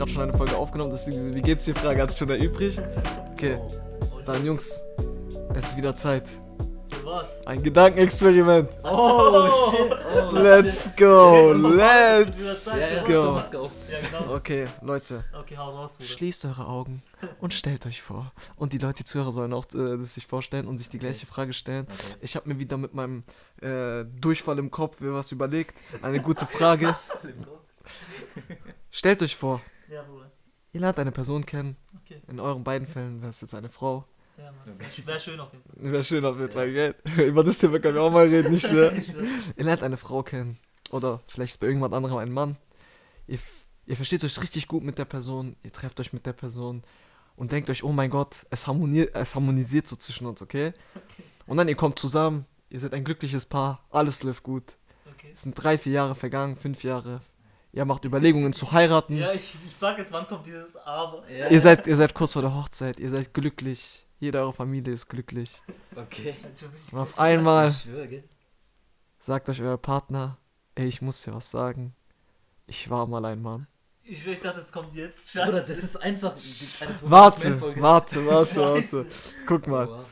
[0.00, 2.82] gerade schon eine Folge aufgenommen, deswegen diese Wie geht's dir Frage hat sich schon erübrigt.
[3.32, 3.58] Okay,
[4.24, 4.82] dann Jungs,
[5.54, 6.38] es ist wieder Zeit.
[7.04, 7.46] Was?
[7.46, 8.70] Ein Gedankenexperiment.
[8.84, 9.92] Oh, shit.
[10.14, 13.06] Oh, Let's go, let's go.
[13.06, 14.34] Genau.
[14.34, 16.08] Okay, Leute, Okay, hau raus, Bruder.
[16.08, 17.02] schließt eure Augen
[17.40, 18.32] und stellt euch vor.
[18.56, 21.26] Und die Leute, die Zuhörer sollen auch äh, das sich vorstellen und sich die gleiche
[21.26, 21.86] Frage stellen.
[21.90, 22.14] Okay.
[22.22, 23.24] Ich habe mir wieder mit meinem
[23.60, 25.78] äh, Durchfall im Kopf was überlegt.
[26.00, 26.96] Eine gute Frage.
[28.90, 29.60] Stellt euch vor,
[29.90, 30.30] Ja, Bruder.
[30.72, 31.76] ihr lernt eine Person kennen.
[32.04, 32.20] Okay.
[32.30, 34.04] In euren beiden Fällen wäre es jetzt eine Frau.
[34.38, 34.78] Ja, Mann.
[34.78, 35.92] Wär- Wär schön auf jeden Fall.
[35.92, 36.94] Wäre schön auf jeden Fall, gell?
[37.26, 38.92] Über das Thema können wir auch mal reden, nicht mehr.
[39.56, 40.58] Ihr lernt eine Frau kennen.
[40.90, 42.56] Oder vielleicht ist bei irgendjemand anderem ein Mann.
[43.26, 43.38] Ihr,
[43.86, 45.56] ihr versteht euch richtig gut mit der Person.
[45.62, 46.82] Ihr trefft euch mit der Person.
[47.36, 50.72] Und denkt euch, oh mein Gott, es, harmoniert, es harmonisiert so zwischen uns, okay?
[51.46, 52.44] Und dann ihr kommt zusammen.
[52.68, 53.84] Ihr seid ein glückliches Paar.
[53.90, 54.76] Alles läuft gut.
[55.14, 55.30] Okay.
[55.32, 57.20] Es sind drei, vier Jahre vergangen, fünf Jahre.
[57.72, 59.16] Ihr macht Überlegungen zu heiraten.
[59.16, 61.22] Ja, ich, ich frag jetzt, wann kommt dieses Aber?
[61.30, 61.48] Ja.
[61.48, 62.98] Ihr seid, ihr seid kurz vor der Hochzeit.
[62.98, 64.06] Ihr seid glücklich.
[64.18, 65.62] Jede eure Familie ist glücklich.
[65.94, 66.34] Okay.
[66.44, 67.72] Also, Und auf einmal
[69.18, 70.36] sagt euch euer Partner,
[70.74, 71.94] ey, ich muss dir was sagen.
[72.66, 73.66] Ich war mal ein Mann.
[74.02, 75.30] Ich, ich dachte, es kommt jetzt.
[75.30, 75.52] Scheiße.
[75.52, 76.34] das ist einfach
[77.02, 78.96] Warte, warte, warte, Scheiße.
[79.04, 79.10] warte.
[79.46, 79.88] Guck mal.
[79.88, 80.06] Wow.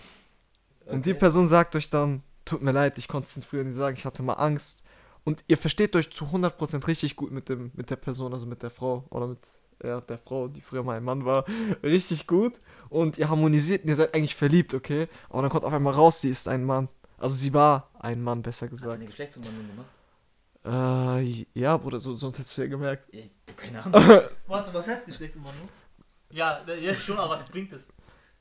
[0.87, 1.19] Und die Okay.
[1.19, 4.23] Person sagt euch dann, tut mir leid, ich konnte es früher nicht sagen, ich hatte
[4.23, 4.85] mal Angst.
[5.29, 8.63] Und ihr versteht euch zu 100% richtig gut mit, dem, mit der Person, also mit
[8.63, 9.41] der Frau oder mit
[9.85, 11.45] ja, der Frau, die früher mal ein Mann war,
[11.83, 12.55] richtig gut.
[12.89, 15.07] Und ihr harmonisiert und ihr seid eigentlich verliebt, okay?
[15.29, 16.89] Aber dann kommt auf einmal raus, sie ist ein Mann.
[17.19, 18.95] Also sie war ein Mann, besser Hat sie gesagt.
[18.95, 19.87] eine Geschlechtsumwandlung gemacht?
[20.65, 23.13] Äh, ja, Bruder, so, sonst hättest du ja gemerkt.
[23.13, 24.23] Ja, keine Ahnung.
[24.47, 25.69] Warte, was heißt Geschlechtsumwandlung?
[26.31, 27.89] Ja, jetzt schon, aber was bringt es?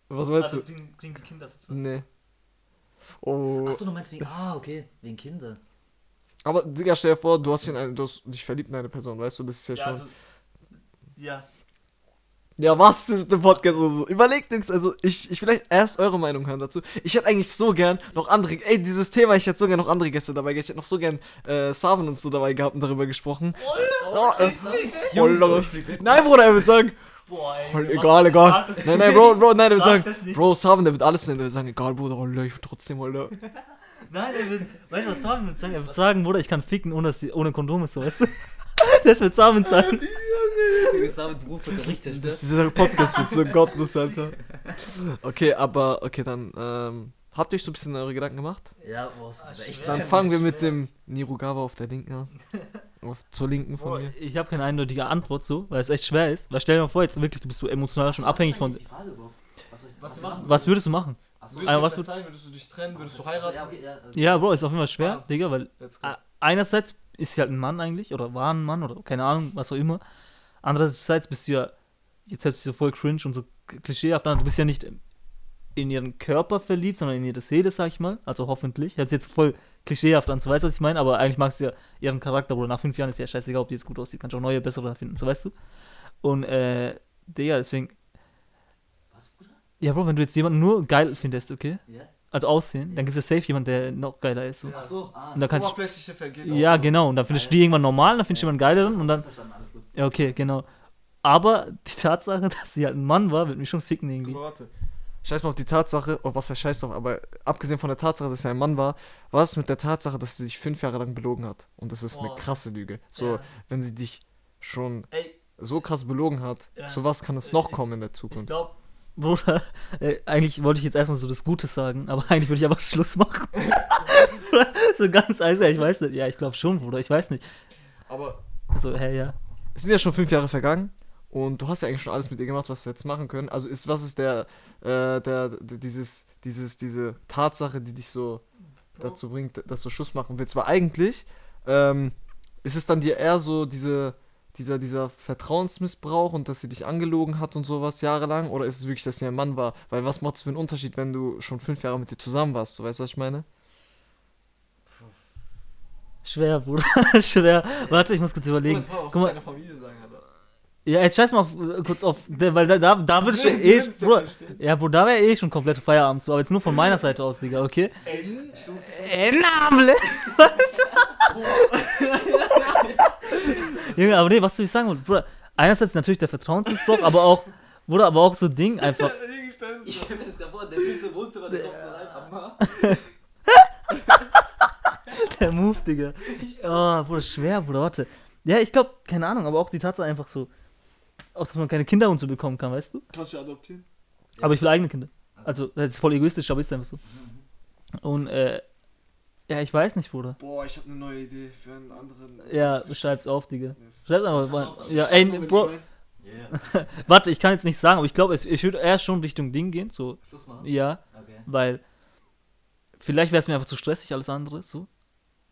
[0.07, 0.63] Was meinst Also, du?
[0.63, 1.81] bringen, bringen die Kinder sozusagen.
[1.81, 2.03] Nee.
[3.19, 3.65] Oh.
[3.67, 4.25] Achso, du meinst wegen.
[4.25, 4.85] Ah, okay.
[5.01, 5.59] Wegen Kinder.
[6.43, 8.89] Aber, Digga, stell dir vor, du hast, ihn eine, du hast dich verliebt in eine
[8.89, 9.43] Person, weißt du?
[9.43, 9.91] Das ist ja, Ja, schon.
[9.93, 10.05] also,
[11.17, 11.43] ja.
[12.59, 14.07] Ja, was ist der Podcast oder so?
[14.07, 16.81] Überlegt nichts, also ich, ich vielleicht erst eure Meinung hören dazu.
[17.03, 19.87] Ich hätte eigentlich so gern noch andere, ey, dieses Thema, ich hätte so gern noch
[19.87, 20.65] andere Gäste dabei gehabt.
[20.65, 23.53] Ich hätte noch so gern äh, Saven und so dabei gehabt und darüber gesprochen.
[24.11, 24.49] Oh, äh,
[25.13, 25.63] voll lange.
[26.01, 26.93] Nein, Bruder, er wird sagen,
[27.29, 27.91] Boah, ey.
[27.95, 28.65] egal, egal.
[28.85, 30.33] Nein, nein, Bro, Bro, nein, er wird Sag sagen.
[30.33, 32.99] Bro, Saven, der wird alles nennen, der wird sagen, egal, Bruder, Alter, ich will trotzdem,
[33.01, 33.29] Alter.
[34.11, 35.73] Nein, er wird, weißt du, was Samen wird sagen?
[35.73, 38.21] Er wird sagen, Bruder, ich kann ficken, ohne, dass die, ohne Kondom ist, so, weißt
[38.21, 38.25] du?
[39.03, 39.99] Das wird Samen sagen.
[41.09, 44.31] Samens Ruf wird der Richter, Das, dieser Podcast wird so gottlos, Alter.
[45.21, 48.73] Okay, aber, okay, dann, ähm, habt ihr euch so ein bisschen eure Gedanken gemacht?
[48.87, 49.97] Ja, boah, das ist echt schwer.
[49.97, 50.71] Dann fangen wir mit schwer.
[50.71, 52.27] dem Nirugawa auf der linken an.
[53.01, 54.11] Auf, zur linken von Boah, mir.
[54.19, 56.51] ich habe keine eindeutige Antwort so, weil es echt schwer ist.
[56.51, 58.73] Weil stell dir mal vor, jetzt wirklich, du bist so emotional schon abhängig von.
[58.73, 59.83] Was
[60.15, 60.23] ist?
[60.23, 60.23] Was?
[60.45, 61.15] Was würdest du machen?
[61.47, 64.21] Achso, Also, was verzeihen, würdest du dich trennen, würdest Ja, okay, ja, okay.
[64.21, 65.23] Ja, Bro, ist auf jeden Fall schwer, Ja.
[65.29, 65.69] Digga, weil
[66.39, 69.71] einerseits ist sie halt ein Mann eigentlich, oder war ein Mann, oder keine Ahnung, was
[69.71, 69.99] auch immer.
[70.61, 71.71] Andererseits bist du ja,
[72.25, 73.45] jetzt hört sich so voll cringe und so
[73.83, 74.85] klischeehaft an, du bist ja nicht
[75.75, 78.19] in ihren Körper verliebt, sondern in ihre Seele, sag ich mal.
[78.25, 78.97] Also hoffentlich.
[78.97, 79.53] Hört sich jetzt voll
[79.85, 82.55] klischeehaft an, so weißt du, was ich meine, aber eigentlich magst du ja ihren Charakter,
[82.55, 82.67] Bruder.
[82.67, 84.59] Nach fünf Jahren ist ja scheißegal, ob die jetzt gut aussieht, kannst du auch neue,
[84.59, 85.51] bessere finden, so weißt du.
[86.21, 87.89] Und, äh, Digga, deswegen,
[89.13, 89.46] Was, Bruder?
[89.79, 91.79] Ja, Bro, wenn du jetzt jemanden nur geil findest, okay?
[91.87, 92.01] Ja?
[92.29, 94.59] Also aussehen, dann gibt es safe jemanden, der noch geiler ist.
[94.61, 94.69] So.
[94.69, 94.77] Ja.
[94.77, 95.31] Achso, ah.
[95.33, 97.09] Und da kann ich, Oberflächliche vergeht ja, genau.
[97.09, 99.21] Und dann findest du die irgendwann normal, dann findest du jemanden geileren und dann.
[99.23, 99.83] Verstanden, alles gut.
[99.93, 100.63] Ja, okay, genau.
[101.23, 104.33] Aber die Tatsache, dass sie halt ein Mann war, wird mich schon ficken irgendwie.
[104.35, 104.69] Warte.
[105.23, 108.29] Scheiß mal auf die Tatsache, oh, was heißt scheiß drauf, aber abgesehen von der Tatsache,
[108.29, 108.95] dass er ein Mann war,
[109.31, 111.67] was ist mit der Tatsache, dass sie sich fünf Jahre lang belogen hat?
[111.75, 112.35] Und das ist eine Boah.
[112.37, 112.99] krasse Lüge.
[113.09, 113.39] So, Ja.
[113.67, 114.21] wenn sie dich
[114.61, 116.87] schon Ey, so krass belogen hat, Ja.
[116.87, 118.49] zu was kann es Ich- noch kommen in der ich Zukunft?
[119.17, 119.63] Bruder,
[119.99, 122.79] äh, eigentlich wollte ich jetzt erstmal so das Gute sagen, aber eigentlich würde ich aber
[122.79, 123.47] Schluss machen.
[124.97, 126.13] so ganz eiskalt, ich weiß nicht.
[126.13, 127.43] Ja, ich glaube schon, Bruder, ich weiß nicht.
[128.09, 128.43] Aber
[128.79, 129.33] So, hä, ja.
[129.73, 130.91] es sind ja schon fünf Jahre vergangen
[131.29, 133.49] und du hast ja eigentlich schon alles mit ihr gemacht, was du jetzt machen können.
[133.49, 134.45] Also ist was ist der,
[134.81, 138.41] äh, der, dieses, dieses, diese Tatsache, die dich so
[138.99, 140.55] dazu bringt, dass du Schuss machen willst?
[140.55, 141.25] Weil eigentlich
[141.65, 142.11] ähm,
[142.63, 144.13] ist es dann dir eher so diese,
[144.57, 148.49] dieser, dieser Vertrauensmissbrauch und dass sie dich angelogen hat und sowas jahrelang?
[148.49, 149.73] Oder ist es wirklich, dass sie ein Mann war?
[149.89, 152.53] Weil was macht es für einen Unterschied, wenn du schon fünf Jahre mit dir zusammen
[152.53, 152.77] warst?
[152.79, 153.43] Du weißt, was ich meine?
[156.23, 156.83] Schwer, Bruder,
[157.21, 157.63] schwer.
[157.89, 158.83] Warte, ich muss kurz überlegen.
[158.89, 160.21] Guck mal, deine Familie sagen, Alter.
[160.87, 163.61] Ja, jetzt scheiß mal auf, äh, kurz auf, weil da, da, da würde ich schon
[163.61, 164.23] eh, Bruder,
[164.57, 167.25] ja, Bro, da wäre eh schon komplette Feierabend zu, aber jetzt nur von meiner Seite
[167.25, 167.91] aus, Digga, okay?
[169.11, 169.93] Enable!
[173.97, 175.25] Junge, aber nee, was soll ich sagen, Bruder?
[175.57, 177.43] Einerseits natürlich der Vertrauensmissbrauch, aber auch,
[177.85, 179.11] Bruder, aber auch so Ding einfach.
[179.85, 182.57] Ich stell mir das gerade vor, der Typ im Wohnzimmer, der kommt so rein, Hammer.
[185.39, 186.13] Der Move, Digga.
[186.63, 188.05] Oh, Bruder, schwer, Bruder, warte.
[188.43, 190.47] Ja, ich glaube, keine Ahnung, aber auch die Tatsache einfach so,
[191.37, 193.01] auch dass man keine Kinder und so bekommen kann, weißt du?
[193.11, 193.85] Kannst du adoptieren?
[194.41, 195.07] Aber ich will eigene Kinder.
[195.43, 196.97] Also, das ist voll egoistisch, aber ist einfach so.
[198.01, 198.61] Und, äh,
[199.49, 200.35] ja, ich weiß nicht, Bruder.
[200.39, 202.41] Boah, ich habe eine neue Idee für einen anderen.
[202.51, 203.75] Ja, schreib's auf, Digga.
[203.83, 204.03] Yes.
[204.05, 204.67] Schreib's einfach mal.
[204.93, 205.69] Ja, ey, Bro,
[206.25, 206.85] Yeah.
[207.07, 209.53] warte, ich kann jetzt nicht sagen, aber ich glaube, es- ich würde eher schon Richtung
[209.53, 210.65] Ding gehen, so, Schluss machen?
[210.65, 211.37] ja, Okay.
[211.45, 211.79] weil
[212.99, 214.87] vielleicht wäre es mir einfach zu stressig, alles andere, so.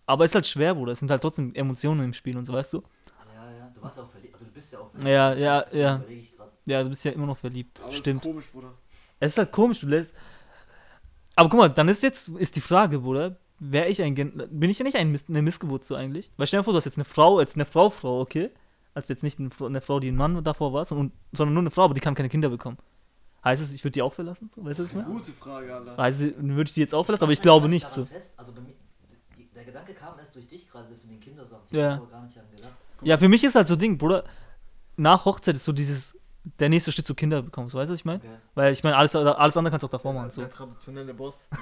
[0.06, 2.52] Aber es ist halt schwer, Bruder, es sind halt trotzdem Emotionen im Spiel und so,
[2.52, 2.84] weißt du?
[3.86, 4.34] Warst ja auch verliebt.
[4.34, 5.10] Also du bist ja auch verliebt.
[5.10, 5.96] Ja, ja, ja.
[5.98, 6.52] überlege ich grad.
[6.66, 8.22] Ja, du bist ja immer noch verliebt, Aber es ist stimmt.
[8.24, 8.74] komisch, Bruder.
[9.20, 10.12] Es ist halt komisch, du lässt.
[11.36, 14.70] Aber guck mal, dann ist jetzt ist die Frage, Bruder, wäre ich ein Gen bin
[14.70, 16.32] ich ja nicht ein Miss eine Missgeburt so eigentlich?
[16.38, 18.52] Weil stell dir vor, du hast jetzt eine Frau, jetzt eine Frau, Frau, okay?
[18.94, 21.72] Also jetzt nicht eine Frau, eine die ein Mann davor war, sondern, sondern nur eine
[21.72, 22.78] Frau, aber die kann keine Kinder bekommen.
[23.44, 24.50] Heißt es, ich würde die auch verlassen?
[24.56, 25.08] So, weißt du, was ich meine?
[25.10, 25.98] Gute Frage, Alter.
[25.98, 28.06] Heißt es, würde ich die jetzt auch verlassen, aber ich glaube nicht so.
[28.06, 28.40] Fest.
[28.40, 28.74] Also bei mir,
[29.54, 31.66] der Gedanke kam erst durch dich gerade, das mit den Kindersachen.
[31.70, 31.98] Ich Ja.
[31.98, 32.74] habe gar nicht daran gedacht.
[33.04, 34.24] Ja, für mich ist halt so Ding, Bruder,
[34.98, 36.18] nach Hochzeit ist so dieses,
[36.60, 38.20] der nächste Schritt zu Kinder bekommen, so weißt du, was ich meine?
[38.20, 38.30] Okay.
[38.54, 40.42] Weil ich meine, alles, alles andere kannst du auch davor machen, so.
[40.42, 41.50] Der traditionelle Boss.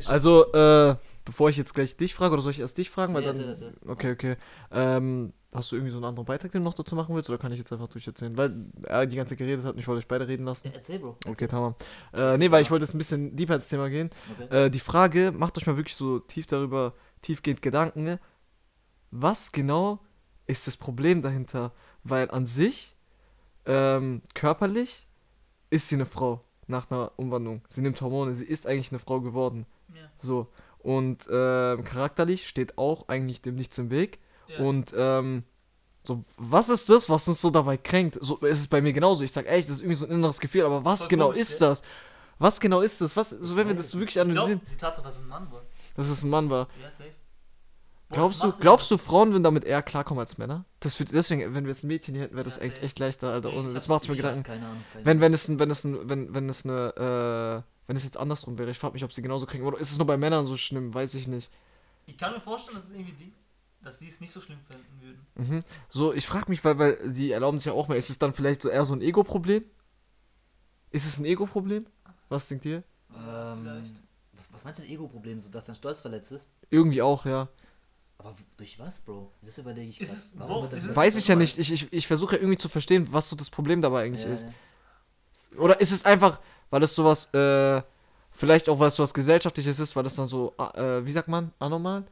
[0.00, 0.08] So?
[0.10, 3.14] Also, äh, bevor ich jetzt gleich dich frage, oder soll ich erst dich fragen?
[3.14, 3.90] Weil Nee, dann, erzähl, erzähl.
[3.90, 4.36] Okay, okay.
[4.70, 7.38] Ähm, hast du irgendwie so einen anderen Beitrag, den du noch dazu machen willst, oder
[7.38, 8.36] kann ich jetzt einfach durcherzählen?
[8.36, 8.54] Weil
[8.84, 10.68] er die ganze Zeit geredet hat und ich wollte euch beide reden lassen.
[10.68, 11.16] Ja, erzähl, Bro.
[11.26, 11.74] Okay, tamam.
[12.12, 14.10] Äh, nee, weil ich wollte jetzt ein bisschen deeper ins Thema gehen.
[14.38, 14.66] Okay.
[14.66, 18.18] Äh, die Frage, macht euch mal wirklich so tief darüber, tiefgehend Gedanken,
[19.10, 20.00] was genau
[20.46, 21.72] ist das Problem dahinter?
[22.02, 22.96] Weil an sich,
[23.66, 25.06] ähm, körperlich,
[25.70, 27.62] ist sie eine Frau nach einer Umwandlung.
[27.68, 29.66] Sie nimmt Hormone, sie ist eigentlich eine Frau geworden.
[29.94, 30.02] Ja.
[30.16, 30.48] So.
[30.78, 34.18] Und ähm, charakterlich steht auch eigentlich dem nichts im Weg.
[34.58, 35.44] Und ähm,
[36.02, 38.18] so, was ist das, was uns so dabei kränkt?
[38.20, 39.22] So ist es bei mir genauso.
[39.22, 41.42] Ich sag, ey, das ist irgendwie so ein inneres Gefühl, aber was Voll genau komisch,
[41.42, 41.68] ist gell?
[41.68, 41.82] das?
[42.38, 43.16] Was genau ist das?
[43.16, 45.62] Was, so wenn wir das wirklich analysieren, die Tatsache, dass es ein Mann war.
[45.94, 46.68] dass es ein Mann war.
[46.82, 47.10] Ja, safe.
[48.10, 50.64] Glaubst du, glaubst du, Frauen würden damit eher klarkommen als Männer?
[50.80, 52.98] Das wird, deswegen, wenn wir jetzt ein Mädchen hier hätten, wäre das Ja, echt, echt
[52.98, 53.50] leichter, Alter.
[53.50, 54.42] Ich jetzt macht's mir Gedanken.
[54.42, 54.82] Keine Ahnung.
[54.92, 58.04] Keine Wenn, wenn es ein, wenn es ein, wenn, wenn es eine, äh, wenn es
[58.04, 59.64] jetzt andersrum wäre, ich frage mich, ob sie genauso kriegen.
[59.64, 60.92] Oder ist es nur bei Männern so schlimm?
[60.92, 61.52] Weiß ich nicht.
[62.06, 63.32] Ich kann mir vorstellen, dass es irgendwie die,
[63.82, 65.26] dass die es nicht so schlimm finden würden.
[65.36, 65.60] Mhm.
[65.88, 68.34] So, ich frage mich, weil, weil die erlauben sich ja auch mal, ist es dann
[68.34, 69.64] vielleicht so eher so ein Ego-Problem?
[70.90, 71.86] Ist es ein Ego-Problem?
[72.28, 72.82] Was denkt ihr?
[73.14, 73.94] Ähm, Vielleicht.
[74.32, 75.40] was, was meinst du mit Ego-Problem?
[75.40, 76.48] So, dass dein Stolz verletzt ist?
[76.70, 77.48] Irgendwie auch, ja.
[78.22, 79.32] Aber durch was, Bro?
[79.40, 81.58] Das überlege ich es- Warum Bro, wird das es- Weiß ich ja nicht.
[81.58, 84.32] Ich, ich, ich versuche ja irgendwie zu verstehen, was so das Problem dabei eigentlich Ja,
[84.32, 84.46] ist.
[85.52, 85.58] ja.
[85.58, 86.38] Oder ist es einfach,
[86.68, 87.80] weil es sowas, äh,
[88.30, 92.04] vielleicht auch was, was gesellschaftliches ist, weil das dann so, äh, wie sagt man, anormal?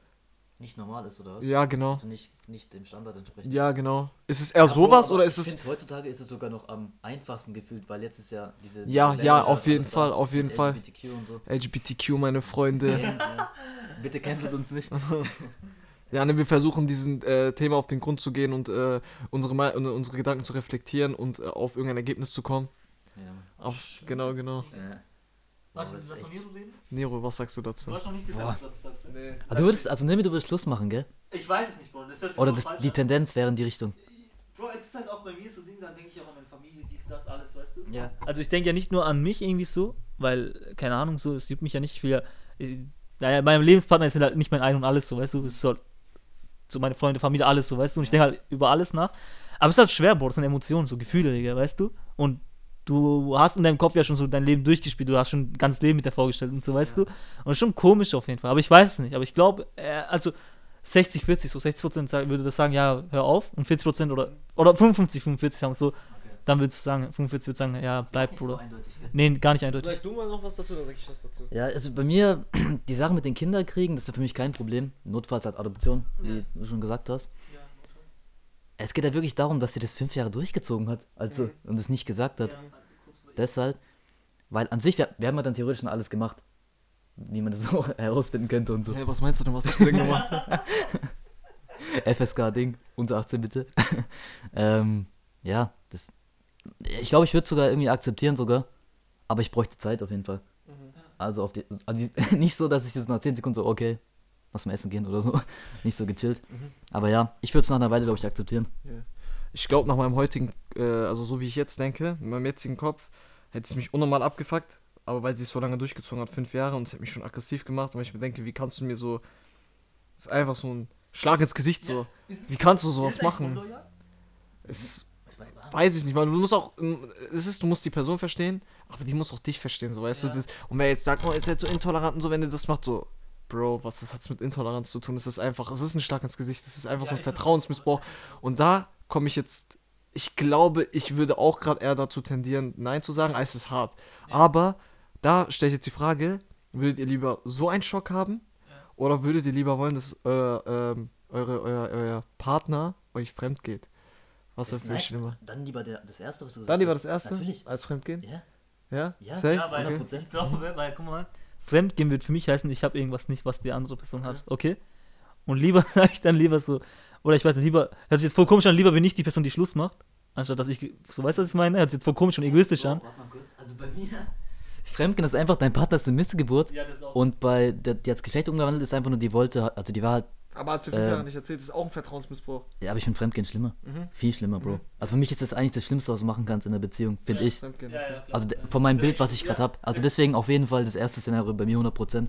[0.60, 1.44] Nicht normal ist, oder was?
[1.44, 1.92] Ja, genau.
[1.92, 3.52] Also nicht, nicht dem Standard entspricht.
[3.52, 4.10] Ja, genau.
[4.26, 5.54] Ist es eher Ja, Bro, sowas aber oder ist ich es.
[5.54, 8.80] find, heutzutage ist es sogar noch am einfachsten gefühlt, weil jetzt ist ja diese.
[8.86, 10.70] Ja, diese ja, Welle, auf jeden alles Fall, da auf jeden mit Fall.
[10.72, 11.40] LGBTQ und so.
[11.46, 13.16] LGBTQ, meine Freunde.
[14.02, 14.90] Bitte cancelt uns nicht.
[16.10, 19.00] Ja, ne, wir versuchen diesem äh, Thema auf den Grund zu gehen und äh,
[19.30, 22.68] unsere, unsere Gedanken zu reflektieren und äh, auf irgendein Ergebnis zu kommen.
[23.16, 24.64] Ja, Auf, genau, genau.
[24.72, 25.00] ja.
[25.74, 26.74] Weißt du, Aber das von reden?
[26.90, 27.90] Nero, was sagst du dazu?
[27.90, 28.54] Du hast noch nicht Boah.
[28.54, 29.06] gesagt, was du sagst.
[29.12, 29.34] Nee.
[29.48, 31.04] Ah, du würdest, also Nimi, du würdest Schluss machen, gell?
[31.30, 32.04] Ich weiß es nicht, Bro.
[32.08, 32.94] Das Oder das, die an.
[32.94, 33.92] Tendenz wäre in die Richtung.
[34.56, 36.34] Bro, es ist halt auch bei mir so ein Ding, dann denke ich auch an
[36.34, 37.82] meine Familie, dies, das, alles, weißt du?
[37.92, 38.10] Ja.
[38.26, 41.48] Also ich denke ja nicht nur an mich irgendwie so, weil, keine Ahnung, so, es
[41.48, 42.22] juckt mich ja nicht, ja,
[42.58, 42.78] ich,
[43.20, 45.64] naja, mein Lebenspartner ist halt nicht mein Ein und Alles, so, weißt du, es ist
[45.64, 45.80] halt
[46.68, 49.10] so meine Freunde, Familie, alles, so, weißt du, und ich denke halt über alles nach.
[49.58, 51.90] Aber es ist halt schwer, Bro, das sind Emotionen, so Gefühle, Digga, weißt du?
[52.16, 52.40] Und
[52.84, 55.52] du hast in deinem Kopf ja schon so dein Leben durchgespielt, du hast schon ein
[55.54, 57.06] ganzes Leben mit der vorgestellt und so, weißt du?
[57.44, 60.02] Und schon komisch auf jeden Fall, aber ich weiß es nicht, aber ich glaube, äh,
[60.08, 60.32] also
[60.82, 64.32] 60, 40, so 60 Prozent würde das sagen, ja, hör auf, und 40 Prozent oder,
[64.56, 65.92] oder 55, 45 haben es so,
[66.48, 68.58] dann würdest du sagen, 45 würde sagen, ja, bleib, so Bruder.
[68.60, 69.10] eindeutig, gell?
[69.12, 69.90] Nee, gar nicht eindeutig.
[69.90, 71.44] Sag du mal noch was dazu, dann sag ich was dazu.
[71.50, 72.44] Ja, also bei mir,
[72.88, 74.92] die Sache mit den Kinderkriegen, das wäre für mich kein Problem.
[75.04, 76.44] Notfalls als Adoption, wie Ja.
[76.54, 77.30] du schon gesagt hast.
[78.78, 81.50] Es geht ja wirklich darum, dass sie das fünf Jahre durchgezogen hat, also Mhm.
[81.64, 82.56] und es nicht gesagt hat.
[83.36, 83.76] Deshalb,
[84.50, 86.36] weil an sich, wir, wir haben ja dann theoretisch schon alles gemacht,
[87.16, 88.94] wie man das so herausfinden könnte und so.
[88.94, 90.28] Hey, was meinst du denn, was habt ihr denn gemacht?
[92.04, 93.66] FSK-Ding, unter 18 bitte.
[94.54, 95.06] ähm,
[95.42, 95.72] ja.
[97.00, 98.66] Ich glaube, ich würde sogar irgendwie akzeptieren sogar,
[99.26, 100.40] aber ich bräuchte Zeit auf jeden Fall.
[101.18, 103.98] Also auf die, also die nicht so, dass ich jetzt nach 10 Sekunden so, okay,
[104.52, 105.40] lass mal essen gehen oder so.
[105.84, 106.40] Nicht so gechillt.
[106.92, 108.66] Aber ja, ich würde es nach einer Weile, glaube ich, akzeptieren.
[109.52, 112.76] Ich glaube, nach meinem heutigen, äh, also so wie ich jetzt denke, in meinem jetzigen
[112.76, 113.08] Kopf,
[113.50, 116.76] hätte es mich unnormal abgefuckt, aber weil sie es so lange durchgezogen hat, fünf Jahre,
[116.76, 118.84] und es hat mich schon aggressiv gemacht, und wenn ich mir denke, wie kannst du
[118.84, 119.18] mir so,
[120.16, 122.06] das ist einfach so ein Schlag ins Gesicht so.
[122.28, 123.58] Wie kannst du sowas machen?
[124.64, 125.07] Es
[125.72, 128.62] weiß ich nicht, weil du musst auch, ähm, es ist, du musst die Person verstehen,
[128.88, 130.28] aber die muss auch dich verstehen, so weißt Ja.
[130.30, 130.36] du.
[130.36, 132.68] Das, und wer jetzt sagt, oh, ist jetzt so intolerant und so, wenn du das
[132.68, 133.06] macht, so,
[133.48, 135.14] Bro, was das hat mit Intoleranz zu tun?
[135.16, 137.22] Es ist einfach, es ist ein Schlag ins Gesicht, es ist einfach Ja, so ein.
[137.22, 138.00] Vertrauensmissbrauch.
[138.42, 139.78] Und da komme ich jetzt,
[140.12, 143.70] ich glaube, ich würde auch gerade eher dazu tendieren, Nein zu sagen, als es ist
[143.70, 143.94] hart.
[144.28, 144.76] Aber
[145.22, 146.40] da stelle ich jetzt die Frage,
[146.72, 148.42] würdet ihr lieber so einen Schock haben?
[148.96, 153.88] Oder würdet ihr lieber wollen, dass äh, ähm, eure, euer, euer Partner euch fremd geht?
[154.58, 155.36] Was ist schlimmer?
[155.40, 157.04] Dann lieber der, das erste, was du Dann gesagt lieber hast.
[157.04, 157.66] das erste Natürlich.
[157.66, 158.24] als Fremdgehen?
[158.24, 158.42] Ja.
[158.90, 159.14] Ja?
[159.20, 159.34] Ja.
[159.34, 159.54] Safe?
[159.54, 159.96] Ja, weil okay.
[160.02, 160.18] 100%.
[160.18, 161.26] ich glaube, weil, guck mal,
[161.60, 164.42] Fremdgehen wird für mich heißen, ich habe irgendwas nicht, was die andere Person hat.
[164.46, 164.76] Okay?
[165.46, 166.80] Und lieber sage ich dann lieber so,
[167.22, 169.22] oder ich weiß nicht, lieber, hört sich jetzt voll komisch an, lieber bin ich die
[169.22, 169.98] Person, die Schluss macht,
[170.34, 171.78] anstatt dass ich, so weißt du, was ich meine?
[171.78, 173.00] Hört sich jetzt voll komisch und egoistisch an.
[173.02, 173.54] Warte mal kurz.
[173.58, 174.08] Also bei mir.
[174.84, 176.72] Fremdgehen ist einfach, dein Partner ist eine Missgeburt.
[176.72, 177.14] Ja, das ist auch.
[177.14, 180.02] Und bei der, die hat das Geschlecht umgewandelt, ist einfach nur, die wollte, also die
[180.02, 180.24] war halt,
[180.54, 182.64] Aber hat sie Ähm, Jahre nicht erzählt, das ist auch ein Vertrauensmissbrauch.
[182.80, 183.74] ja, aber ich finde Fremdgehen schlimmer.
[183.82, 184.08] Mhm.
[184.12, 184.70] Viel schlimmer, Bro.
[184.72, 184.80] Mhm.
[184.98, 187.18] Also für mich ist das eigentlich das Schlimmste, was du machen kannst in der Beziehung,
[187.24, 187.58] finde ich.
[187.60, 187.92] Fremdgehen.
[187.92, 188.24] ja, ja, klar.
[188.32, 189.48] Also von meinem Bild, was ich Ja.
[189.48, 189.78] gerade habe.
[189.82, 192.28] Also deswegen auf jeden Fall das erste Szenario bei mir 100%.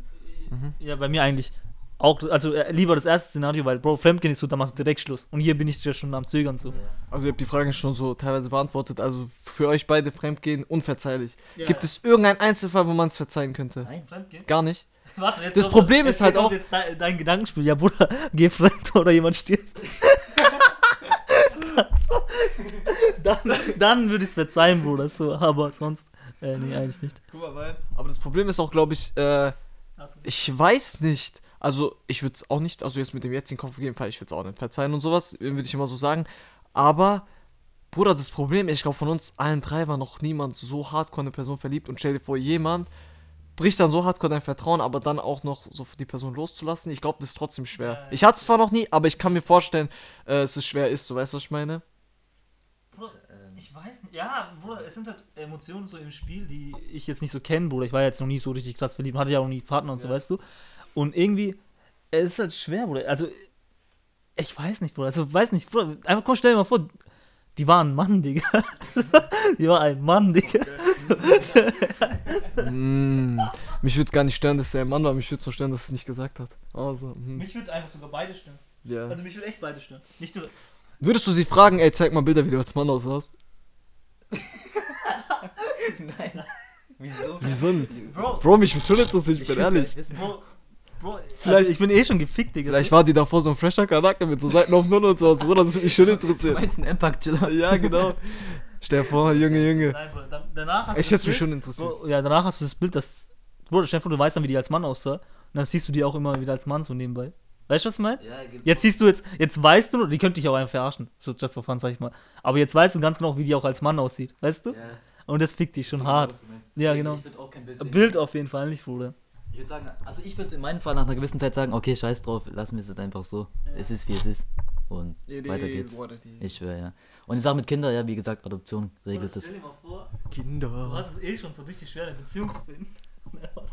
[0.79, 1.51] Ja, bei mir eigentlich
[1.99, 4.83] auch, also äh, lieber das erste Szenario, weil, Bro, Fremdgehen ist so, da machst du
[4.83, 5.27] direkt Schluss.
[5.31, 6.73] Und hier bin ich ja schon am Zögern so.
[7.11, 9.01] Also ihr habt die Frage schon so teilweise beantwortet.
[9.01, 11.35] Also für euch beide Fremdgehen unverzeihlich.
[11.57, 11.65] Ja.
[11.65, 13.81] Gibt es irgendeinen Einzelfall, wo man es verzeihen könnte?
[13.83, 14.03] Nein.
[14.07, 14.45] Fremdgehen?
[14.47, 14.88] Gar nicht.
[15.16, 17.66] Warte, jetzt Das kommt- Problem jetzt ist halt auch- Jetzt dein, dein Gedankenspiel.
[17.66, 19.70] Ja, Bruder, geh fremd oder jemand stirbt.
[23.24, 23.38] dann
[23.78, 25.10] dann würde ich es verzeihen, Bruder.
[25.10, 26.06] So, aber sonst,
[26.42, 27.22] äh, nee, eigentlich nicht.
[27.32, 27.78] Guck mal, weil.
[27.96, 29.51] Aber das Problem ist auch, glaube ich, äh,
[30.24, 31.42] ich weiß nicht.
[31.62, 34.28] Also ich würde es auch nicht, also jetzt mit dem jetzigen Kopf Fall, ich würde
[34.28, 36.24] es auch nicht verzeihen und sowas, würde ich immer so sagen.
[36.74, 37.28] Aber,
[37.92, 41.28] Bruder, das Problem, ich glaube von uns allen drei war noch niemand so hardcore in
[41.28, 42.88] eine Person verliebt und stell dir vor, jemand
[43.60, 46.94] bricht dann so hardcore dein Vertrauen, aber dann auch noch so die Person loszulassen.
[46.94, 48.08] Ich glaube, das ist trotzdem schwer.
[48.10, 49.89] Ich hatte es zwar noch nie, aber ich kann mir vorstellen,
[50.25, 51.82] äh, es ist schwer ist, so weißt du, was ich meine?
[52.92, 53.12] Bruder,
[53.58, 54.16] ich weiß nicht.
[54.16, 57.68] Ja, Bruder, es sind halt Emotionen so im Spiel, die ich jetzt nicht so kenne,
[57.68, 57.86] Bruder.
[57.86, 59.98] Ich war jetzt noch nie so richtig krass verliebt, hatte ja auch nie Partner und
[60.00, 60.13] so, Ja.
[60.13, 60.38] weißt du.
[60.94, 61.60] Und irgendwie,
[62.12, 63.10] es ist halt schwer, Bruder.
[63.10, 63.28] Also,
[64.38, 65.08] ich weiß nicht, Bruder.
[65.08, 65.98] Also, weiß nicht, Bruder.
[66.06, 66.88] Einfach komm, stell dir mal vor,
[67.58, 68.63] die war ein Mann, Digga.
[69.60, 70.66] die war ein Mann, Digga.
[72.70, 73.39] Mm,
[73.82, 75.51] mich würde es gar nicht stören, dass er ein Mann war, mich würde es so
[75.51, 76.50] stören, dass er es nicht gesagt hat.
[76.74, 78.60] Also, hm, Mich würde einfach sogar beide stören.
[78.84, 79.08] ja.
[79.08, 80.01] Also, mich würde echt beide stören.
[80.20, 80.50] Nicht nur.
[81.00, 83.32] Würdest du sie fragen, ey, zeig mal Bilder, wie du als Mann aussahst?
[86.00, 86.44] Nein.
[86.98, 87.38] Wieso?
[87.42, 88.13] Wieso nicht?
[88.13, 89.96] Bro, Bro, mich würde schon interessieren, ich bin ehrlich.
[90.20, 90.44] Bro,
[91.01, 92.72] Bro, Vielleicht- also ich bin eh schon gefickt, Digga.
[92.72, 95.34] Vielleicht war die davor so ein fresher Charakter mit so Seiten auf Null und so,
[95.38, 96.56] Bruder, das würde mich schon Du interessieren.
[96.56, 97.50] meinst einen Impact-Chiller?
[97.51, 98.13] Ja, genau.
[98.81, 99.91] Stell dir vor, Junge, Junge.
[99.91, 101.89] Nein, Bruder, dann, danach hast Ich du hätte mich schon interessiert.
[101.89, 103.27] Bro, ja, danach hast du das Bild, das.
[103.69, 105.13] Bruder, stell dir vor, du weißt dann, wie die als Mann aussah.
[105.13, 105.21] Und
[105.53, 107.33] dann siehst du die auch immer wieder als Mann so nebenbei.
[107.67, 108.24] Weißt du, was ich meine?
[108.24, 111.09] Ja, gibt's Jetzt siehst du jetzt, jetzt weißt du, die könnte dich auch einfach verarschen.
[111.19, 112.12] So just for fun, sag ich mal.
[112.41, 114.33] Aber jetzt weißt du ganz genau, wie die auch als Mann aussieht.
[114.41, 114.71] Weißt du?
[114.71, 114.77] Ja.
[115.27, 116.33] Und das fickt dich schon hart.
[116.75, 117.13] Ja, genau.
[117.15, 117.91] Ich würde auch kein Bild sehen.
[117.91, 119.13] Bild auf jeden Fall nicht, Bruder.
[119.51, 121.95] Ich würde sagen, also ich würde in meinem Fall nach einer gewissen Zeit sagen, okay,
[121.95, 123.48] scheiß drauf, lassen wir es jetzt einfach so.
[123.75, 124.48] Es ist, wie es ist.
[124.89, 125.95] Und weiter geht's.
[126.39, 126.93] Ich schwöre, ja.
[127.29, 129.43] Und die Sache mit Kindern, ja, wie gesagt, Adoption regelt das.
[129.43, 130.91] Stell dir mal vor, du Kinder.
[130.93, 132.88] hast es eh schon so richtig schwer, eine Beziehung zu finden.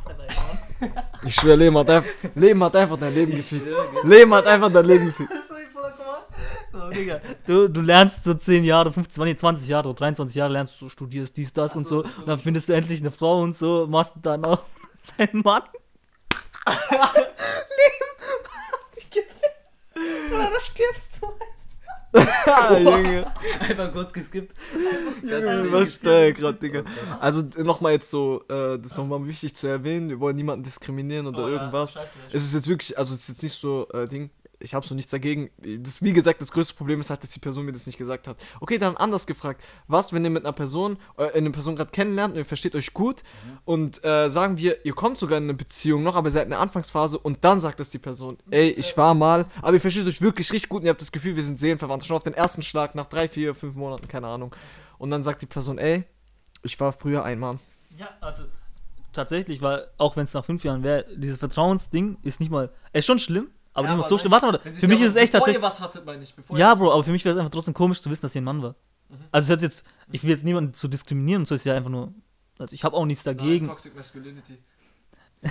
[0.06, 1.02] Er einfach.
[1.24, 3.66] Ich schwöre, Leben hat, einfach, Leben hat einfach dein Leben gefickt.
[4.04, 5.32] Leben hat einfach dein Leben gefickt.
[7.46, 10.90] Du, du lernst so 10 Jahre, 15, nee, 20 Jahre oder 23 Jahre lernst du,
[10.90, 12.08] studierst dies, das Ach und so, so.
[12.20, 14.60] Und dann findest du endlich eine Frau und so, machst dann auch
[15.02, 15.62] seinen Mann.
[16.66, 20.34] Leben hat dich gefickt.
[20.34, 21.28] Oder da stirbst du.
[22.46, 23.26] Ah, Junge.
[23.60, 24.54] Einfach kurz geskippt.
[25.22, 26.82] Junge, was da gerade, Digga?
[27.20, 31.26] Also nochmal jetzt so, äh, das ist nochmal wichtig zu erwähnen, wir wollen niemanden diskriminieren
[31.26, 31.94] oder Oh, ja, irgendwas.
[31.94, 34.86] scheiße, Es ist jetzt wirklich, also es ist jetzt nicht so, äh, Ding, ich habe
[34.86, 35.50] so nichts dagegen.
[35.58, 38.28] Das, wie gesagt, das größte Problem ist halt, dass die Person mir das nicht gesagt
[38.28, 38.36] hat.
[38.60, 39.62] Okay, dann anders gefragt.
[39.86, 42.92] Was, wenn ihr mit einer Person, äh, eine Person gerade kennenlernt und ihr versteht euch
[42.94, 43.22] gut
[43.64, 46.50] und äh, sagen wir, ihr kommt sogar in eine Beziehung noch, aber ihr seid in
[46.50, 50.06] der Anfangsphase und dann sagt es die Person, ey, ich war mal, aber ihr versteht
[50.06, 52.04] euch wirklich richtig gut und ihr habt das Gefühl, wir sind Seelenverwandt.
[52.04, 54.54] Schon auf den ersten Schlag nach drei, vier, fünf Monaten, keine Ahnung.
[54.98, 56.04] Und dann sagt die Person, ey,
[56.62, 57.58] ich war früher ein Mann.
[57.98, 58.44] Ja, also
[59.12, 63.00] tatsächlich, weil auch wenn es nach fünf Jahren wäre, dieses Vertrauensding ist nicht mal, es
[63.00, 64.32] ist schon schlimm, aber nicht mal so schlimm.
[64.32, 65.62] Warte, warte, für mich ist es echt tatsächlich.
[65.62, 66.34] was hattet, meine ich.
[66.34, 68.38] Bevor Ja, Bro, aber für mich wäre es einfach trotzdem komisch zu wissen, dass sie
[68.40, 68.74] ein Mann war.
[69.08, 69.16] Mhm.
[69.32, 72.12] Also sich jetzt, ich will jetzt niemanden zu diskriminieren und so ist ja einfach nur,
[72.58, 73.66] also ich habe auch nichts dagegen.
[73.66, 74.58] Toxic Masculinity.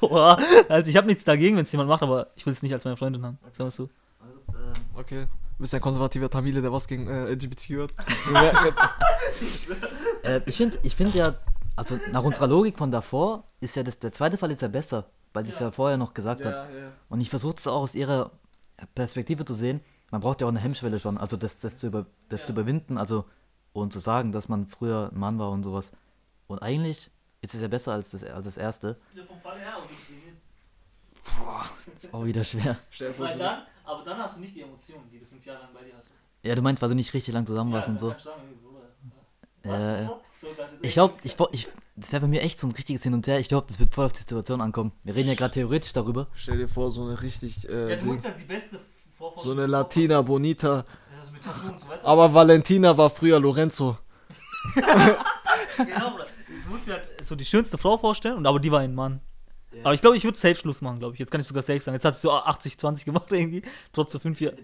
[0.00, 2.72] Boah, also ich habe nichts dagegen, wenn es jemand macht, aber ich will es nicht
[2.72, 3.38] als meine Freundin haben.
[3.52, 3.88] Sagen wir es so.
[4.94, 5.26] Okay.
[5.56, 7.90] Du bist ein konservativer Tamile, der was gegen äh, LGBTQ hat.
[9.40, 9.68] Jetzt-
[10.22, 11.34] Äh, ich finde ich find ja,
[11.76, 15.06] also nach unserer Logik von davor ist ja das, der zweite Fall jetzt ja besser,
[15.34, 15.70] weil sie es ja.
[15.70, 16.54] vorher noch gesagt hat.
[16.54, 16.92] ja, ja.
[17.10, 18.30] Und ich versuche es auch aus ihrer
[18.94, 19.80] Perspektive zu sehen.
[20.10, 22.96] Man braucht ja auch eine Hemmschwelle schon, also das, das, zu, über, das zu überwinden,
[22.96, 23.24] also
[23.72, 25.90] und zu sagen, dass man früher ein Mann war und sowas.
[26.46, 27.10] Und eigentlich
[27.40, 28.96] ist es ja besser als das, als das erste.
[31.96, 32.76] Ist auch wieder schwer.
[32.90, 35.26] Stell dir vor, Weil so, dann, aber dann hast du nicht die Emotionen, die du
[35.26, 36.14] fünf Jahre lang bei dir hattest.
[36.42, 38.10] Ja, du meinst, weil du nicht richtig lang zusammen warst Ja, und so.
[38.16, 38.42] sagen,
[39.64, 43.14] So, ist Ich glaube, ich, ich, das wäre bei mir echt so ein richtiges Hin
[43.14, 43.38] und Her.
[43.40, 44.92] Ich glaube, das wird voll auf die Situation ankommen.
[45.04, 46.26] Wir reden ja gerade theoretisch darüber.
[46.34, 48.82] stell dir vor, so eine richtig, äh, Ja, du musst halt die beste so
[49.16, 49.58] Vorvorstellung.
[49.58, 50.76] eine Latina Bonita.
[50.76, 50.84] Ja,
[51.24, 52.06] so mit Tattoo und so, weißt du?
[52.06, 53.96] Aber Valentina war früher Lorenzo.
[55.76, 56.26] Genau, Bruder.
[56.64, 59.20] Du musst dir halt so die schönste Frau vorstellen, und aber die war ein Mann.
[59.82, 61.20] Aber ich glaube, ich würde safe Schluss machen, glaube ich.
[61.20, 61.94] Jetzt kann ich sogar safe sagen.
[61.94, 63.62] Jetzt hat sie so 80-20 gemacht irgendwie.
[63.92, 64.56] Trotz so 5 Jahre.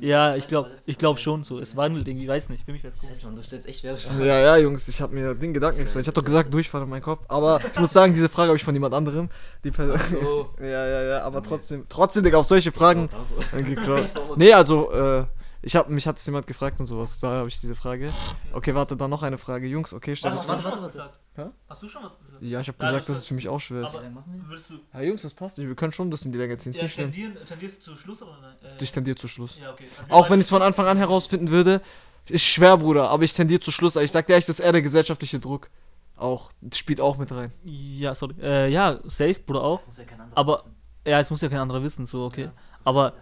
[0.00, 1.58] Ja, ich glaube ich glaub schon so.
[1.58, 2.64] Es wandelt irgendwie, weiß nicht.
[2.64, 3.16] Für mich wäre es komisch.
[3.16, 6.04] Scheiße, Mann, du stellst echt schwere Ja, ja, Jungs, ich habe mir den Gedanken explodiert.
[6.04, 7.24] Ich habe doch gesagt, Durchfall in meinen Kopf.
[7.28, 9.28] Aber ich muss sagen, diese Frage habe ich von jemand anderem.
[9.62, 9.98] Die Person.
[10.10, 10.50] So.
[10.60, 13.08] Ja, ja, ja, aber trotzdem, trotzdem, Digga, auf solche Fragen.
[13.08, 14.00] Klar.
[14.36, 15.24] Nee, also, äh,
[15.64, 17.18] ich hab, mich hat es jemand gefragt und sowas.
[17.20, 18.06] Da habe ich diese Frage.
[18.52, 19.66] Okay, warte, dann noch eine Frage.
[19.66, 21.10] Jungs, okay, stell Warte, dich hast du warte, schon was warte.
[21.10, 21.20] gesagt?
[21.36, 21.58] Hä?
[21.68, 22.42] Hast du schon was gesagt?
[22.42, 23.94] Ja, ich habe gesagt, das dass ist- es für mich auch schwer ist.
[23.96, 24.74] Aber würdest du.
[24.92, 25.58] Ja, Jungs, das passt.
[25.58, 26.72] Wir können schon das in die Länge ziehen.
[26.72, 28.54] Ja, nicht tendieren, tendierst du zu Schluss oder nein?
[28.78, 29.58] Äh, Ich tendiere zu Schluss.
[29.60, 29.86] Ja, okay.
[30.00, 31.80] Also Auch wenn ich es von Anfang an herausfinden würde,
[32.28, 33.10] ist schwer, Bruder.
[33.10, 33.96] Aber ich tendiere zu Schluss.
[33.96, 35.70] Ich sag dir echt, das ist eher der gesellschaftliche Druck.
[36.16, 36.52] Auch.
[36.60, 37.52] Das spielt auch mit rein.
[37.64, 38.34] Ja, sorry.
[38.40, 39.78] Äh, ja, safe, Bruder auch.
[39.78, 40.76] Das muss ja kein anderer Aber- wissen.
[41.06, 42.44] Ja, es muss ja kein anderer wissen, so, okay.
[42.44, 42.52] Ja,
[42.84, 43.12] Aber-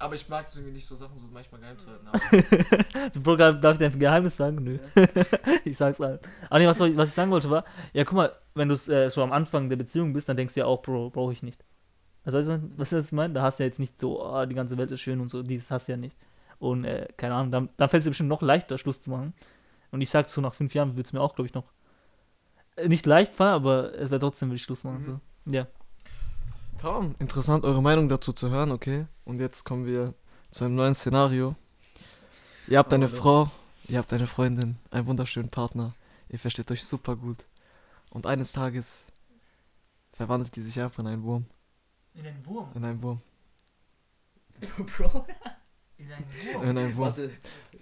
[0.00, 2.06] Aber ich mag es irgendwie nicht, so Sachen so manchmal geheim zu halten.
[3.12, 4.56] So, Bro, darf ich dir ein Geheimnis sagen?
[4.62, 4.78] Nö.
[5.64, 6.20] ich sag's halt.
[6.48, 9.10] Aber nee, was, ich- was ich sagen wollte war, ja, guck mal, wenn du äh,
[9.10, 11.64] so am Anfang der Beziehung bist, dann denkst du ja auch, Bro, brauche ich nicht.
[12.24, 13.34] Also, weißt du, was ich meine?
[13.34, 15.42] Da hast du ja jetzt nicht so, oh, die ganze Welt ist schön und so,
[15.42, 16.16] dieses hast du ja nicht.
[16.58, 19.32] Und, äh, keine Ahnung, dann, dann fällt es dir bestimmt noch leichter, Schluss zu machen.
[19.90, 21.72] Und ich sag so, nach fünf Jahren würde es mir auch, glaube ich, noch
[22.76, 25.00] äh, nicht leicht fallen, aber es wäre trotzdem, will ich Schluss machen.
[25.00, 25.04] Mhm.
[25.04, 25.20] So.
[25.56, 25.66] Ja.
[26.80, 29.06] Tom, interessant, eure Meinung dazu zu hören, okay?
[29.24, 30.14] Und jetzt kommen wir
[30.50, 31.56] zu einem neuen Szenario.
[32.68, 33.08] Ihr habt eine Oh.
[33.08, 33.50] Frau,
[33.88, 35.94] ihr habt eine Freundin, einen wunderschönen Partner.
[36.28, 37.38] Ihr versteht euch super gut.
[38.12, 39.10] Und eines Tages
[40.12, 41.46] verwandelt die sich einfach in einen Wurm.
[42.14, 42.68] In einen Wurm.
[42.74, 43.20] In einen Wurm.
[44.60, 45.26] Bro,
[45.98, 46.62] In einen Wurm.
[46.62, 47.06] In einen Wurm.
[47.06, 47.30] warte.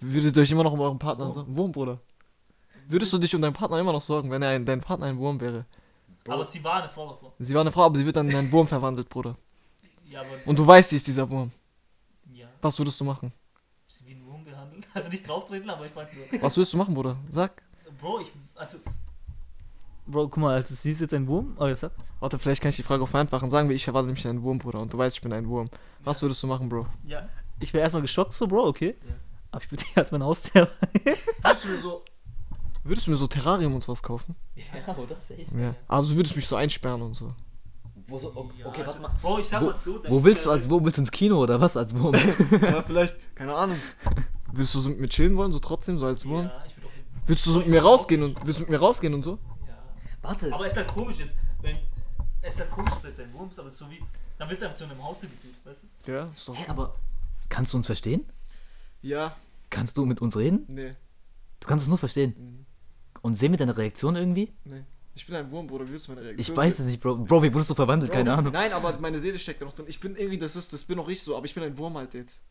[0.01, 1.33] Würdet ihr euch immer noch um euren Partner Wurm.
[1.35, 1.57] sorgen?
[1.57, 2.01] Wurm, Bruder.
[2.89, 5.19] Würdest du dich um deinen Partner immer noch sorgen, wenn er ein, dein Partner ein
[5.19, 5.67] Wurm wäre?
[6.33, 7.33] Aber sie war eine Frau davor.
[7.39, 9.37] Sie war eine Frau, aber sie wird dann in einen Wurm verwandelt, Bruder.
[10.09, 10.29] Ja, aber.
[10.45, 11.51] Und du weißt, sie ist dieser Wurm.
[12.33, 12.47] Ja.
[12.61, 13.33] Was würdest du machen?
[13.89, 14.87] Sie wie ein Wurm behandelt.
[14.95, 16.41] Also nicht drauftreten, aber ich meine so.
[16.41, 17.17] Was würdest du machen, Bruder?
[17.29, 17.61] Sag.
[18.01, 18.29] Bro, ich.
[18.55, 18.79] Also.
[20.07, 21.57] Bro, guck mal, also sie ist jetzt ein Wurm.
[21.59, 21.91] Oh, jetzt sag.
[22.21, 23.51] Warte, vielleicht kann ich die Frage auch vereinfachen.
[23.51, 24.79] Sagen wir, ich verwandle mich in einen Wurm, Bruder.
[24.81, 25.69] Und du weißt, ich bin ein Wurm.
[26.05, 26.87] Was würdest du machen, Bro?
[27.05, 27.29] Ja.
[27.59, 28.95] Ich wäre erstmal geschockt, so, Bro, okay.
[29.07, 29.15] Ja.
[29.51, 30.71] Aber ich würde dich als mein Haustier.
[31.43, 32.05] Würdest du mir so.
[32.89, 34.35] Würdest du mir so Terrarium und sowas kaufen?
[34.55, 35.15] Ja, oder?
[35.21, 35.45] Safe.
[35.57, 35.75] Ja.
[35.89, 37.35] Also würdest du mich so einsperren und so.
[38.09, 39.21] Wo so, okay, Ja, okay also, warte mal.
[39.21, 40.01] Bro, ich sag Wo- mal so.
[40.09, 40.85] Wo willst du als Wurm?
[40.85, 42.15] Willst du ins Kino oder was als Wurm?
[42.61, 43.79] ja, vielleicht, keine Ahnung.
[44.53, 46.45] Willst du so mit mir chillen wollen, so trotzdem, so als Wurm?
[46.47, 46.93] Ja, ich würde auch.
[47.29, 49.33] Willst du so mit mir rausgehen und willst du mit mir rausgehen und so?
[49.67, 49.77] Ja.
[50.23, 50.53] Warte.
[50.55, 51.77] Aber es ist halt komisch jetzt, wenn.
[52.43, 54.01] Es ist halt komisch, dass du jetzt ein Wurm bist, aber es ist so wie.
[54.39, 56.13] Dann bist du einfach zu einem Haustier gefühlt, weißt du?
[56.13, 56.55] Ja, ist doch.
[56.55, 56.95] Hä, aber
[57.49, 58.25] kannst du uns verstehen?
[59.03, 59.35] Ja,
[59.71, 60.65] Kannst du mit uns reden?
[60.69, 60.95] nee,
[61.59, 62.35] Du kannst uns nur verstehen.
[62.39, 62.67] Mhm.
[63.27, 64.53] Und sehen wir deine Reaktion irgendwie?
[64.65, 64.85] nee.
[65.19, 65.89] Ich bin ein Wurm, Bruder.
[65.89, 66.41] Wie willst du meine Reaktion?
[66.53, 67.17] Ich weiß es nicht, Bro.
[67.25, 68.13] Bro, wie wurdest du verwandelt?
[68.13, 68.53] Bro, Keine Ahnung.
[68.53, 69.87] Nein, aber meine Seele steckt da noch drin.
[69.89, 71.97] Ich bin irgendwie, das ist, das bin auch ich so, aber ich bin ein Wurm
[71.97, 72.43] halt jetzt.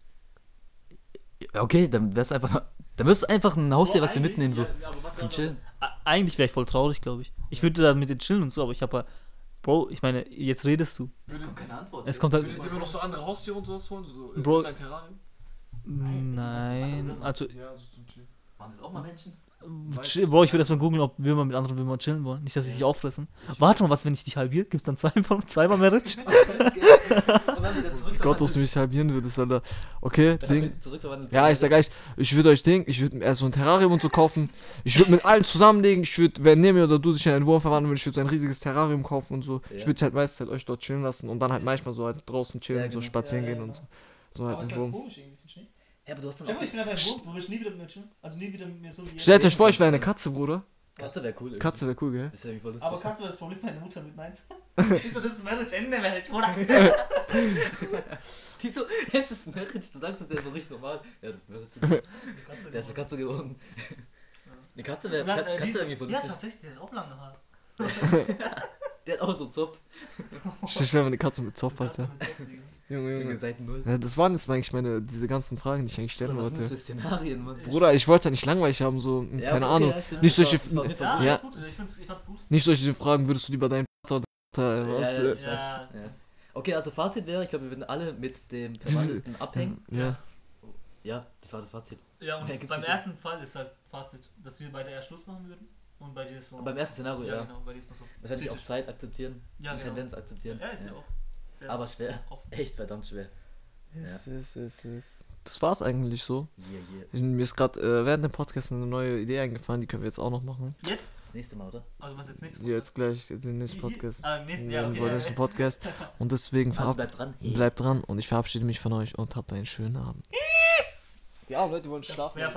[1.53, 2.63] Okay, dann wärst du einfach.
[2.95, 4.63] Dann wirst du einfach ein Haustier, was wir mitnehmen, so.
[4.63, 5.57] ja, ja, aber warte, zum Chillen.
[6.05, 7.33] Eigentlich wäre ich voll traurig, glaube ich.
[7.51, 9.05] Ich würde da mit dir chillen und so, aber ich habe ja.
[9.61, 11.11] Bro, ich meine, jetzt redest du.
[11.27, 12.07] Es kommt keine Antwort.
[12.07, 12.45] Es kommt halt.
[12.45, 14.05] Würdet ihr mir noch so andere Haustiere und sowas holen?
[14.05, 15.19] So Bro- Terrarium?
[15.83, 18.27] Nein, also, Ja, so zum Chillen.
[18.57, 19.33] Waren das auch mal Menschen?
[20.01, 22.43] Chill, Bro, ich würde erstmal googeln, ob Würmer mit anderen Würmern chillen wollen.
[22.43, 23.27] Nicht, dass sie sich auffressen.
[23.57, 24.65] Warte mal, was, wenn ich dich halbiere?
[24.65, 25.11] Gibt es dann zwei,
[25.47, 26.17] zweimal Marriage?
[28.19, 29.61] Gott, dass du mich halbieren würdest, Alter.
[30.01, 30.71] Okay, Ding.
[31.31, 33.91] Ja, ich sag echt, ich würde euch Ding, ich würde mir erst so ein Terrarium
[33.91, 34.49] und so kaufen.
[34.83, 36.03] Ich würde mit allen zusammenlegen.
[36.03, 38.21] Ich würde, wenn Nemi oder du sich in einen Wurm verwandeln würden, ich würde so
[38.21, 39.61] ein riesiges Terrarium kaufen und so.
[39.69, 39.77] Ja.
[39.77, 42.23] Ich würde halt meistens halt euch dort chillen lassen und dann halt manchmal so halt
[42.25, 43.07] draußen chillen Ja, und so genau.
[43.07, 43.81] spazieren Ja, ja, gehen und so.
[44.35, 44.91] So halt Aber ein ist halt Wurm.
[44.91, 45.35] komisch irgendwie?
[46.07, 46.59] Ja, aber du hast dann Stell auch.
[46.59, 48.11] mal, ich bin einfach ein Wurm, du willst nie wieder mit mir chillen.
[48.21, 49.19] Also nie wieder mit mir so wie.
[49.19, 50.63] Stellt euch vor, ich wäre eine Katze, Bruder.
[50.97, 51.47] Katze wäre cool.
[51.47, 51.59] irgendwie.
[51.59, 52.29] Katze wäre cool, gell?
[52.31, 52.87] Das wäre irgendwie voll lustig.
[52.89, 54.43] Aber kannst du das Problem meine Mutter mit meins?
[54.77, 56.55] Wieso das ist Marriage, Ende Marriage, Bruder?
[58.61, 61.01] Die so, es ist Merit, du sagst es ja so richtig normal.
[61.21, 61.67] Ja, das ist Merit.
[62.71, 63.59] Der ist eine Katze geworden.
[64.73, 66.31] Eine Katze wäre dann, äh, Katze die- wär irgendwie voll Ja, lustig.
[66.31, 67.37] tatsächlich, der hat auch lange Haare.
[69.05, 69.79] Der hat auch so einen Zopf.
[70.65, 72.13] Ich wäre eine Katze mit Zopf, Katze Alter.
[72.13, 72.39] mit Zopf.
[72.87, 73.37] Junge, Junge, Junge.
[73.37, 73.83] Seiten null.
[73.85, 76.61] Ja, das waren jetzt eigentlich meine, diese ganzen Fragen, die ich eigentlich stellen Was wollte.
[76.63, 77.57] für Szenarien, Mann?
[77.63, 79.89] Bruder, ich wollte ja nicht langweilig haben, so, Ja, keine okay, Ahnung.
[79.89, 82.37] ja, stimmt, Nicht solche- war- war Ja, gut, ich, find's, ich fand's gut.
[82.49, 84.23] Nicht solche Fragen, würdest du lieber deinen Vater
[84.55, 85.41] oder was?
[85.41, 85.89] Ja.
[86.53, 89.83] Okay, also Fazit wäre, ich glaube, wir würden alle mit dem Verwandelten abhängen.
[89.91, 90.17] Ja.
[91.03, 91.99] Ja, das war das Fazit.
[92.19, 92.89] Ja, und beim nicht.
[92.89, 95.67] ersten Fall ist halt Fazit, dass wir beide erst Schluss machen würden.
[95.99, 96.57] Und bei dir ist so.
[96.61, 97.35] Beim ersten Szenario, ja.
[97.35, 97.43] ja.
[97.43, 98.05] genau, bei dir ist noch so.
[98.21, 98.57] Wahrscheinlich auch.
[98.61, 99.87] Zeit akzeptieren, Ja, und genau.
[99.93, 100.59] Tendenz akzeptieren.
[100.59, 101.03] Ja, ist ja auch.
[101.59, 102.19] Sehr Aber schwer.
[102.29, 102.51] offen.
[102.51, 103.27] Echt verdammt schwer.
[103.93, 105.25] Yes, yes, yes, yes.
[105.45, 106.47] Das war's eigentlich so.
[106.57, 107.05] Yeah, yeah.
[107.13, 110.07] Ich- Mir ist gerade äh, während dem Podcast eine neue Idee eingefallen, die können wir
[110.07, 110.75] jetzt auch noch machen.
[110.83, 111.11] Jetzt?
[111.25, 111.83] Das nächste Mal, oder?
[111.99, 114.25] Also man jetzt nächste Jetzt gleich den nächsten hier- Podcast.
[114.25, 115.11] Ah, im nächsten Jahr, okay.
[115.11, 115.87] nächsten Podcast.
[116.19, 117.33] Und deswegen Also bleibt dran.
[117.39, 120.25] bleibt dran und ich verabschiede mich von euch und habt einen schönen Abend.
[121.47, 122.39] Die armen Leute wollen schlafen.
[122.39, 122.49] Ja,